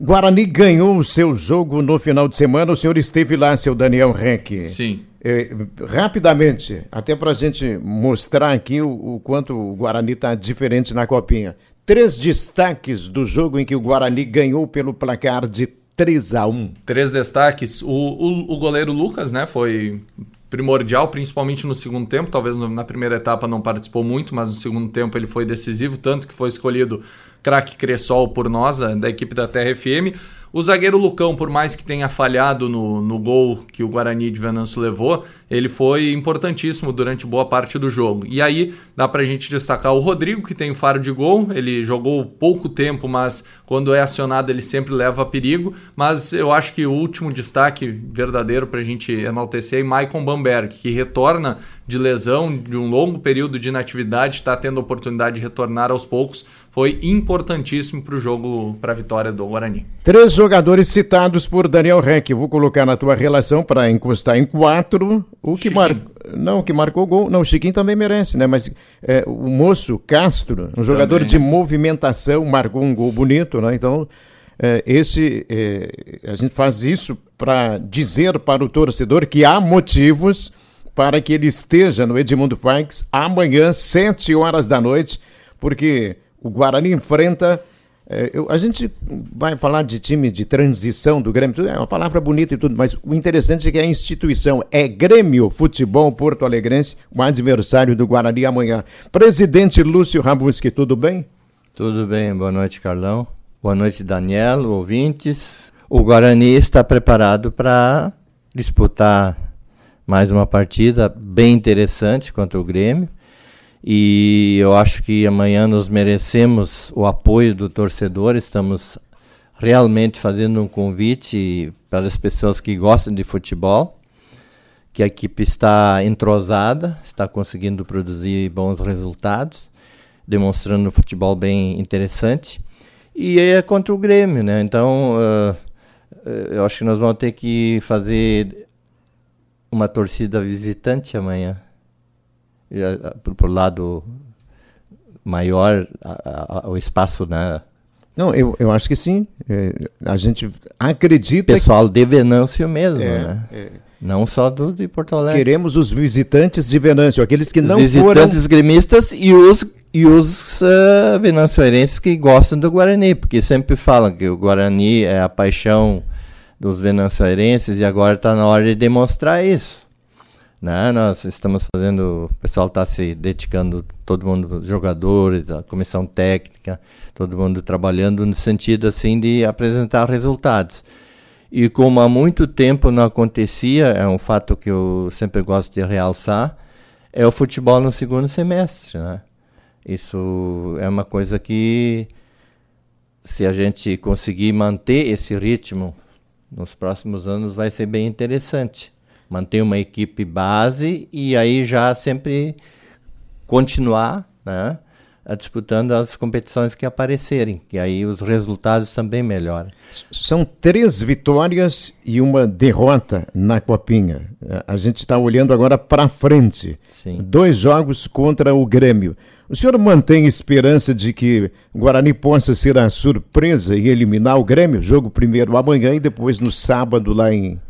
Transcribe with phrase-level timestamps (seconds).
[0.00, 2.72] Guarani ganhou o seu jogo no final de semana.
[2.72, 4.66] O senhor esteve lá, seu Daniel Renck.
[4.70, 5.00] Sim.
[5.22, 5.54] É,
[5.86, 11.06] rapidamente, até para a gente mostrar aqui o, o quanto o Guarani está diferente na
[11.06, 11.54] copinha.
[11.84, 16.72] Três destaques do jogo em que o Guarani ganhou pelo placar de 3 a 1
[16.86, 17.82] Três destaques.
[17.82, 20.00] O, o, o goleiro Lucas, né, foi
[20.48, 22.30] primordial, principalmente no segundo tempo.
[22.30, 26.26] Talvez na primeira etapa não participou muito, mas no segundo tempo ele foi decisivo, tanto
[26.26, 27.02] que foi escolhido
[27.42, 30.16] craque Cressol por nós, da equipe da Terra FM.
[30.52, 34.40] O zagueiro Lucão, por mais que tenha falhado no, no gol que o Guarani de
[34.40, 38.26] Venâncio levou, ele foi importantíssimo durante boa parte do jogo.
[38.26, 41.84] E aí dá pra gente destacar o Rodrigo, que tem o faro de gol, ele
[41.84, 45.72] jogou pouco tempo, mas quando é acionado ele sempre leva perigo.
[45.94, 50.90] Mas eu acho que o último destaque verdadeiro pra gente enaltecer é Maicon Bamberg, que
[50.90, 55.92] retorna de lesão, de um longo período de inatividade, está tendo a oportunidade de retornar
[55.92, 59.86] aos poucos foi importantíssimo para o jogo, para a vitória do Guarani.
[60.04, 62.32] Três jogadores citados por Daniel Reck.
[62.32, 65.24] Vou colocar na tua relação para encostar em quatro.
[65.42, 66.12] O que marcou.
[66.36, 67.28] Não, que marcou gol.
[67.28, 68.46] Não, o Chiquinho também merece, né?
[68.46, 71.28] Mas é, o moço Castro, um jogador também.
[71.28, 73.74] de movimentação, marcou um gol bonito, né?
[73.74, 74.08] Então,
[74.56, 75.44] é, esse.
[75.48, 75.90] É,
[76.24, 80.52] a gente faz isso para dizer para o torcedor que há motivos
[80.94, 85.18] para que ele esteja no Edmundo Fikes amanhã, sete horas da noite,
[85.58, 87.60] porque o Guarani enfrenta.
[88.08, 88.90] É, eu, a gente
[89.32, 92.96] vai falar de time de transição do Grêmio, é uma palavra bonita e tudo, mas
[93.04, 98.44] o interessante é que a instituição é Grêmio Futebol Porto Alegrense, o adversário do Guarani
[98.44, 98.82] amanhã.
[99.12, 101.24] Presidente Lúcio Rabuski, tudo bem?
[101.72, 103.26] Tudo bem, boa noite, Carlão.
[103.62, 105.72] Boa noite, Daniel, ouvintes.
[105.88, 108.12] O Guarani está preparado para
[108.54, 109.36] disputar
[110.06, 113.08] mais uma partida bem interessante contra o Grêmio.
[113.82, 118.36] E eu acho que amanhã nós merecemos o apoio do torcedor.
[118.36, 118.98] Estamos
[119.54, 123.98] realmente fazendo um convite para as pessoas que gostam de futebol,
[124.92, 129.68] que a equipe está entrosada, está conseguindo produzir bons resultados,
[130.28, 132.60] demonstrando um futebol bem interessante.
[133.16, 134.60] E é contra o Grêmio, né?
[134.60, 135.56] Então, uh,
[136.50, 138.68] eu acho que nós vamos ter que fazer
[139.72, 141.60] uma torcida visitante amanhã
[143.36, 144.02] por lado
[145.24, 147.60] maior a, a, o espaço, né?
[148.16, 149.26] Não, eu, eu acho que sim.
[149.48, 149.72] É,
[150.04, 151.52] a gente acredita.
[151.52, 151.94] Pessoal que...
[151.94, 153.44] de Venâncio mesmo, é, né?
[153.52, 153.70] É.
[154.00, 155.38] Não só do de Porto Alegre.
[155.38, 158.48] Queremos os visitantes de Venâncio, aqueles que os não visitantes foram...
[158.48, 164.28] gremistas e os e os uh, venanciorenses que gostam do Guarani, porque sempre falam que
[164.28, 166.02] o Guarani é a paixão
[166.60, 169.86] dos venanciorenses e agora está na hora de demonstrar isso.
[170.60, 170.92] Né?
[170.92, 176.78] Nós estamos fazendo, o pessoal está se dedicando, todo mundo, jogadores, a comissão técnica,
[177.14, 180.84] todo mundo trabalhando no sentido assim de apresentar resultados.
[181.50, 185.82] E como há muito tempo não acontecia, é um fato que eu sempre gosto de
[185.82, 186.56] realçar,
[187.12, 188.98] é o futebol no segundo semestre.
[188.98, 189.20] Né?
[189.86, 192.06] Isso é uma coisa que,
[193.24, 195.96] se a gente conseguir manter esse ritmo
[196.52, 198.92] nos próximos anos, vai ser bem interessante
[199.30, 202.56] manter uma equipe base e aí já sempre
[203.46, 204.78] continuar, né?
[205.36, 209.70] disputando as competições que aparecerem, e aí os resultados também melhoram.
[210.10, 214.22] São três vitórias e uma derrota na Copinha.
[214.66, 216.76] A gente está olhando agora para frente.
[216.88, 217.20] Sim.
[217.22, 219.16] Dois jogos contra o Grêmio.
[219.48, 224.44] O senhor mantém esperança de que o Guarani possa ser a surpresa e eliminar o
[224.44, 224.82] Grêmio?
[224.82, 227.60] Jogo primeiro amanhã e depois no sábado lá em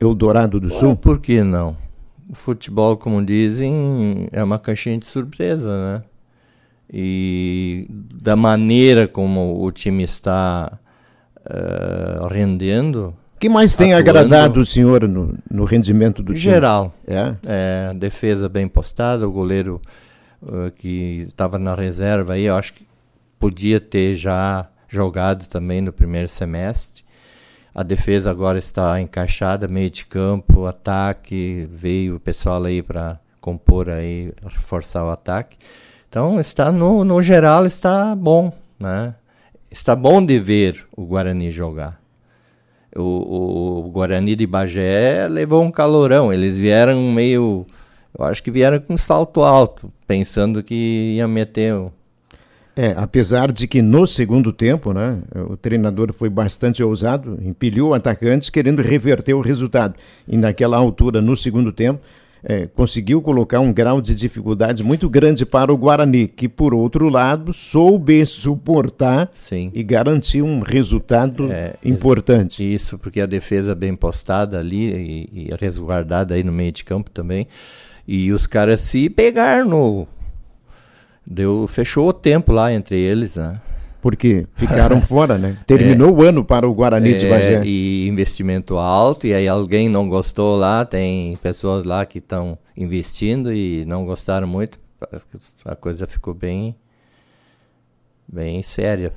[0.00, 0.96] Eldorado do Sul?
[0.96, 1.76] Por que não?
[2.28, 6.02] O futebol, como dizem, é uma caixinha de surpresa, né?
[6.92, 10.78] E da maneira como o time está
[11.40, 13.14] uh, rendendo.
[13.36, 16.38] O que mais tem atuando, agradado o senhor no, no rendimento do time?
[16.38, 16.94] Geral.
[17.06, 17.34] É?
[17.46, 19.80] é defesa bem postada, o goleiro
[20.42, 22.86] uh, que estava na reserva aí, eu acho que
[23.38, 27.04] podia ter já jogado também no primeiro semestre.
[27.74, 33.90] A defesa agora está encaixada, meio de campo, ataque, veio o pessoal aí para compor
[33.90, 35.56] aí, reforçar o ataque.
[36.08, 39.16] Então está no, no geral está bom, né?
[39.68, 42.00] Está bom de ver o Guarani jogar.
[42.94, 46.32] O, o, o Guarani de Bagé levou um calorão.
[46.32, 47.66] Eles vieram meio,
[48.16, 51.74] eu acho que vieram com salto alto, pensando que ia meter
[52.76, 55.18] é, apesar de que no segundo tempo, né,
[55.48, 59.94] o treinador foi bastante ousado, empilhou o atacante querendo reverter o resultado.
[60.26, 62.00] E naquela altura, no segundo tempo,
[62.46, 67.08] é, conseguiu colocar um grau de dificuldade muito grande para o Guarani, que, por outro
[67.08, 69.70] lado, soube suportar Sim.
[69.72, 72.62] e garantir um resultado É, importante.
[72.62, 74.90] Isso, porque a defesa bem postada ali
[75.32, 77.46] e, e resguardada aí no meio de campo também.
[78.06, 80.08] E os caras se pegaram no.
[81.26, 83.54] Deu, fechou o tempo lá entre eles, né?
[84.02, 85.56] Porque ficaram fora, né?
[85.66, 87.62] Terminou o ano para o Guarani de É, Bagé.
[87.64, 93.52] e investimento alto, e aí alguém não gostou lá, tem pessoas lá que estão investindo
[93.52, 94.78] e não gostaram muito.
[95.00, 96.74] Parece que a coisa ficou bem,
[98.30, 99.12] bem séria.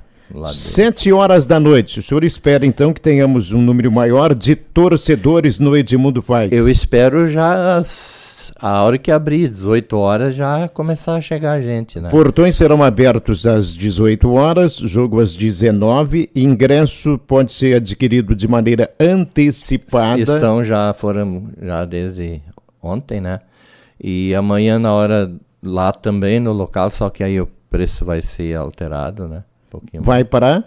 [0.52, 2.00] Sete horas da noite.
[2.00, 6.52] O senhor espera então que tenhamos um número maior de torcedores no Edmundo Fights?
[6.52, 12.00] Eu espero já as, a hora que abrir, 18 horas, já começar a chegar gente,
[12.00, 12.10] né?
[12.10, 16.28] Portões serão abertos às 18 horas, jogo às 19.
[16.34, 20.20] Ingresso pode ser adquirido de maneira antecipada.
[20.20, 22.42] Estão já, foram já desde
[22.82, 23.40] ontem, né?
[24.02, 25.32] E amanhã na hora
[25.62, 29.44] lá também no local, só que aí o preço vai ser alterado, né?
[29.66, 30.64] Um pouquinho Vai para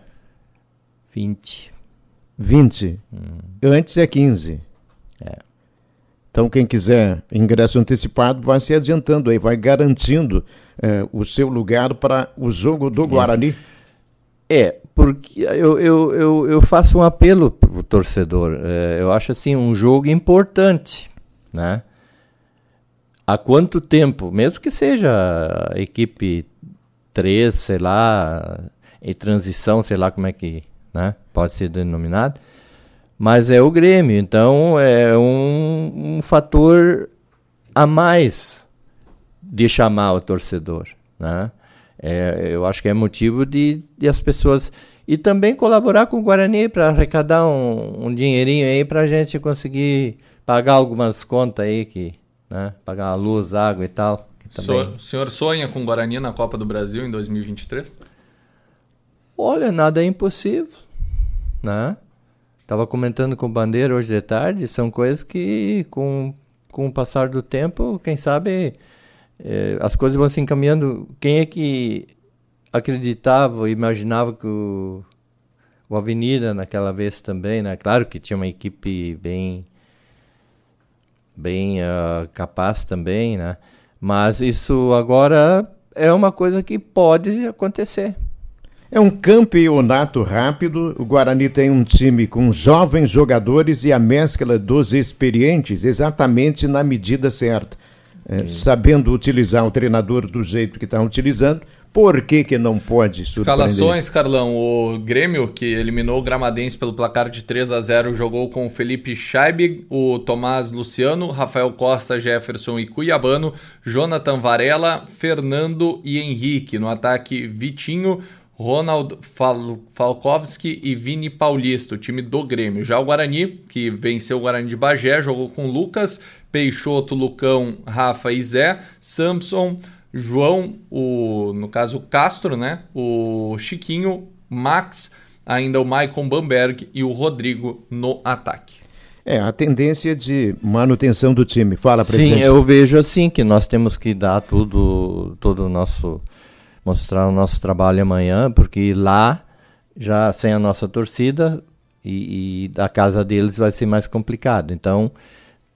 [1.13, 1.73] 20.
[2.37, 2.99] 20.
[3.61, 4.61] Antes é 15.
[5.19, 5.50] É.
[6.31, 10.43] Então, quem quiser ingresso antecipado, vai se adiantando aí, vai garantindo
[10.81, 13.53] eh, o seu lugar para o jogo do Guarani.
[14.49, 18.59] É, porque eu, eu, eu, eu faço um apelo pro torcedor.
[18.63, 21.11] É, eu acho assim um jogo importante,
[21.51, 21.83] né?
[23.27, 25.09] Há quanto tempo, mesmo que seja
[25.73, 26.45] a equipe
[27.13, 28.59] 3, sei lá,
[29.01, 30.63] em transição, sei lá como é que
[30.93, 32.39] né, pode ser denominado,
[33.23, 37.07] mas é o Grêmio, então é um, um fator
[37.75, 38.65] a mais
[39.43, 40.87] de chamar o torcedor,
[41.19, 41.51] né?
[42.01, 44.71] É, eu acho que é motivo de, de as pessoas
[45.07, 49.37] e também colaborar com o Guarani para arrecadar um, um dinheirinho aí para a gente
[49.37, 52.15] conseguir pagar algumas contas aí que,
[52.49, 52.73] né?
[52.83, 54.27] Pagar a luz, água e tal.
[54.51, 57.99] também- senhor, o senhor sonha com o Guarani na Copa do Brasil em 2023?
[59.37, 60.73] Olha, nada é impossível,
[61.61, 61.95] né?
[62.71, 66.33] Tava comentando com o Bandeira hoje de tarde, são coisas que com,
[66.71, 68.75] com o passar do tempo, quem sabe
[69.43, 71.05] eh, as coisas vão se encaminhando.
[71.19, 72.07] Quem é que
[72.71, 75.03] acreditava, imaginava que o,
[75.89, 77.75] o Avenida naquela vez também, né?
[77.75, 79.65] Claro que tinha uma equipe bem
[81.35, 83.57] bem ah, capaz também, né?
[83.99, 88.15] Mas isso agora é uma coisa que pode acontecer.
[88.91, 90.93] É um campeonato rápido.
[90.99, 96.83] O Guarani tem um time com jovens jogadores e a mescla dos experientes exatamente na
[96.83, 97.77] medida certa.
[98.27, 101.61] É, sabendo utilizar o treinador do jeito que está utilizando,
[101.91, 103.65] por que, que não pode surpreender?
[103.65, 104.55] Escalações, Carlão.
[104.55, 108.69] O Grêmio, que eliminou o Gramadense pelo placar de 3 a 0 jogou com o
[108.69, 113.53] Felipe Scheibig, o Tomás Luciano, Rafael Costa, Jefferson e Cuiabano,
[113.85, 116.79] Jonathan Varela, Fernando e Henrique.
[116.79, 118.21] No ataque, Vitinho,
[118.61, 122.85] Ronald Fal Falkowski e Vini Paulista, o time do Grêmio.
[122.85, 126.21] Já o Guarani, que venceu o Guarani de Bagé, jogou com Lucas,
[126.51, 129.77] Peixoto, Lucão, Rafa e Zé, Samson,
[130.13, 132.83] João, o, no caso o Castro, né?
[132.93, 135.11] O Chiquinho, Max,
[135.43, 138.75] ainda o Maicon Bamberg e o Rodrigo no ataque.
[139.25, 141.77] É, a tendência de manutenção do time.
[141.77, 142.39] Fala, presidente.
[142.39, 146.21] Sim, eu vejo assim que nós temos que dar tudo, todo o nosso
[146.85, 149.43] mostrar o nosso trabalho amanhã, porque lá
[149.95, 151.63] já sem a nossa torcida
[152.03, 154.73] e, e da casa deles vai ser mais complicado.
[154.73, 155.11] Então,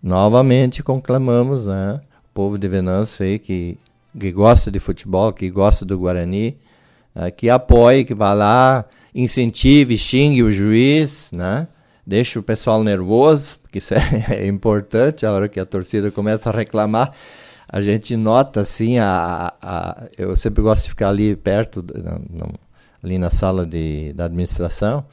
[0.01, 3.77] novamente conclamamos, né, o povo de Venâncio aí que
[4.19, 6.57] que gosta de futebol, que gosta do Guarani,
[7.15, 11.67] eh, que apoie, que vá lá, incentive, xingue o juiz, né?
[12.05, 13.93] Deixa o pessoal nervoso, porque isso
[14.29, 17.11] é, importante, a hora que a torcida começa a reclamar,
[17.67, 22.53] a gente nota assim, a, a, eu sempre gosto de ficar ali perto, na- na-
[23.03, 25.03] ali na sala de, da administração,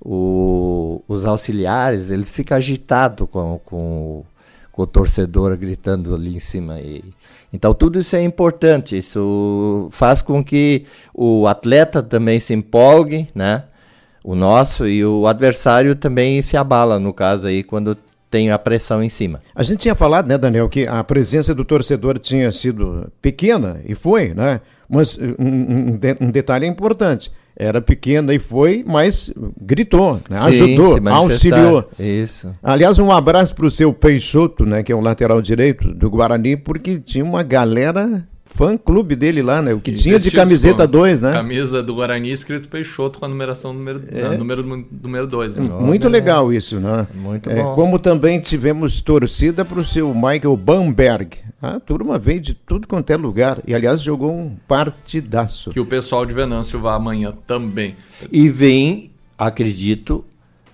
[0.00, 4.24] o- os auxiliares, eles ficam agitados com, com,
[4.72, 6.80] com o torcedor gritando ali em cima.
[6.80, 7.02] E,
[7.52, 13.64] então tudo isso é importante, isso faz com que o atleta também se empolgue, né?
[14.22, 17.96] O nosso e o adversário também se abala, no caso aí, quando
[18.30, 19.40] tem a pressão em cima.
[19.54, 23.94] A gente tinha falado, né, Daniel, que a presença do torcedor tinha sido pequena, e
[23.94, 24.60] foi, né?
[24.88, 27.30] Mas uh, um, um de- detalhe importante.
[27.60, 30.38] Era pequena e foi, mas gritou, né?
[30.42, 31.90] Sim, ajudou, auxiliou.
[31.98, 32.54] Isso.
[32.62, 36.56] Aliás, um abraço para o seu Peixoto, né, que é o lateral direito do Guarani,
[36.56, 38.24] porque tinha uma galera
[38.58, 39.72] fã clube dele lá, né?
[39.72, 41.32] O que e tinha de camiseta 2, né?
[41.32, 44.12] Camisa do Guarani escrito Peixoto com a numeração número 2.
[44.12, 44.36] É.
[44.36, 45.62] número 2, número dois, né?
[45.62, 47.06] Muito legal isso, né?
[47.14, 47.76] Muito é, bom.
[47.76, 51.38] Como também tivemos torcida para o seu Michael Bamberg.
[51.62, 53.60] A turma veio de tudo quanto é lugar.
[53.64, 55.70] E, aliás, jogou um partidaço.
[55.70, 57.94] Que o pessoal de Venâncio vá amanhã também.
[58.32, 60.24] E vem, acredito,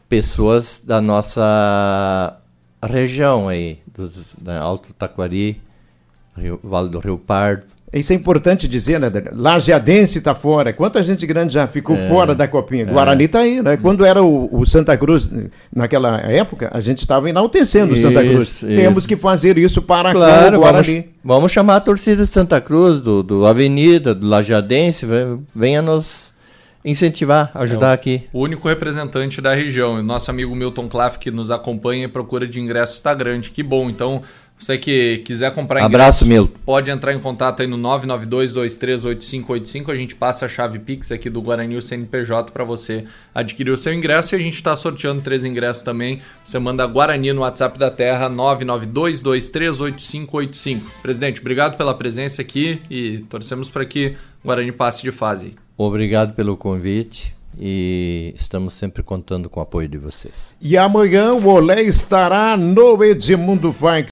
[0.08, 2.38] pessoas da nossa
[2.82, 5.60] região aí, dos, da Alto Taquari,
[6.36, 7.74] Rio, Vale do Rio Pardo.
[7.92, 9.32] Isso é importante dizer, né, Daniel?
[9.36, 10.72] Lajeadense está fora.
[10.72, 12.82] Quanta gente grande já ficou é, fora da Copinha?
[12.82, 12.86] É.
[12.86, 13.76] Guarani está aí, né?
[13.76, 15.30] Quando era o, o, Santa Cruz,
[15.72, 18.48] naquela época, a gente estava enaltecendo o Santa Cruz.
[18.48, 18.66] Isso.
[18.66, 20.92] Temos que fazer isso para claro, o Guarani.
[20.92, 25.06] Vamos, vamos, chamar a torcida de Santa Cruz, do, do Avenida, do Lajeadense,
[25.54, 26.34] venha nos
[26.84, 28.22] incentivar, ajudar é aqui.
[28.32, 30.02] O único representante da região.
[30.02, 33.50] Nosso amigo Milton Claff, que nos acompanha e procura de ingressos, está grande.
[33.50, 33.88] Que bom.
[33.88, 34.22] Então,
[34.58, 36.58] você que quiser comprar Abraço, Milton.
[36.64, 39.92] Pode entrar em contato aí no 992238585.
[39.92, 43.76] A gente passa a chave Pix aqui do Guarani o CNPJ para você adquirir o
[43.76, 44.34] seu ingresso.
[44.34, 46.22] E a gente está sorteando três ingressos também.
[46.44, 50.80] Você manda Guarani no WhatsApp da Terra 992238585.
[51.02, 55.52] Presidente, obrigado pela presença aqui e torcemos para que o Guarani passe de fase.
[55.76, 60.56] Obrigado pelo convite e estamos sempre contando com o apoio de vocês.
[60.60, 64.02] E amanhã o Olé estará no Edmundo Vai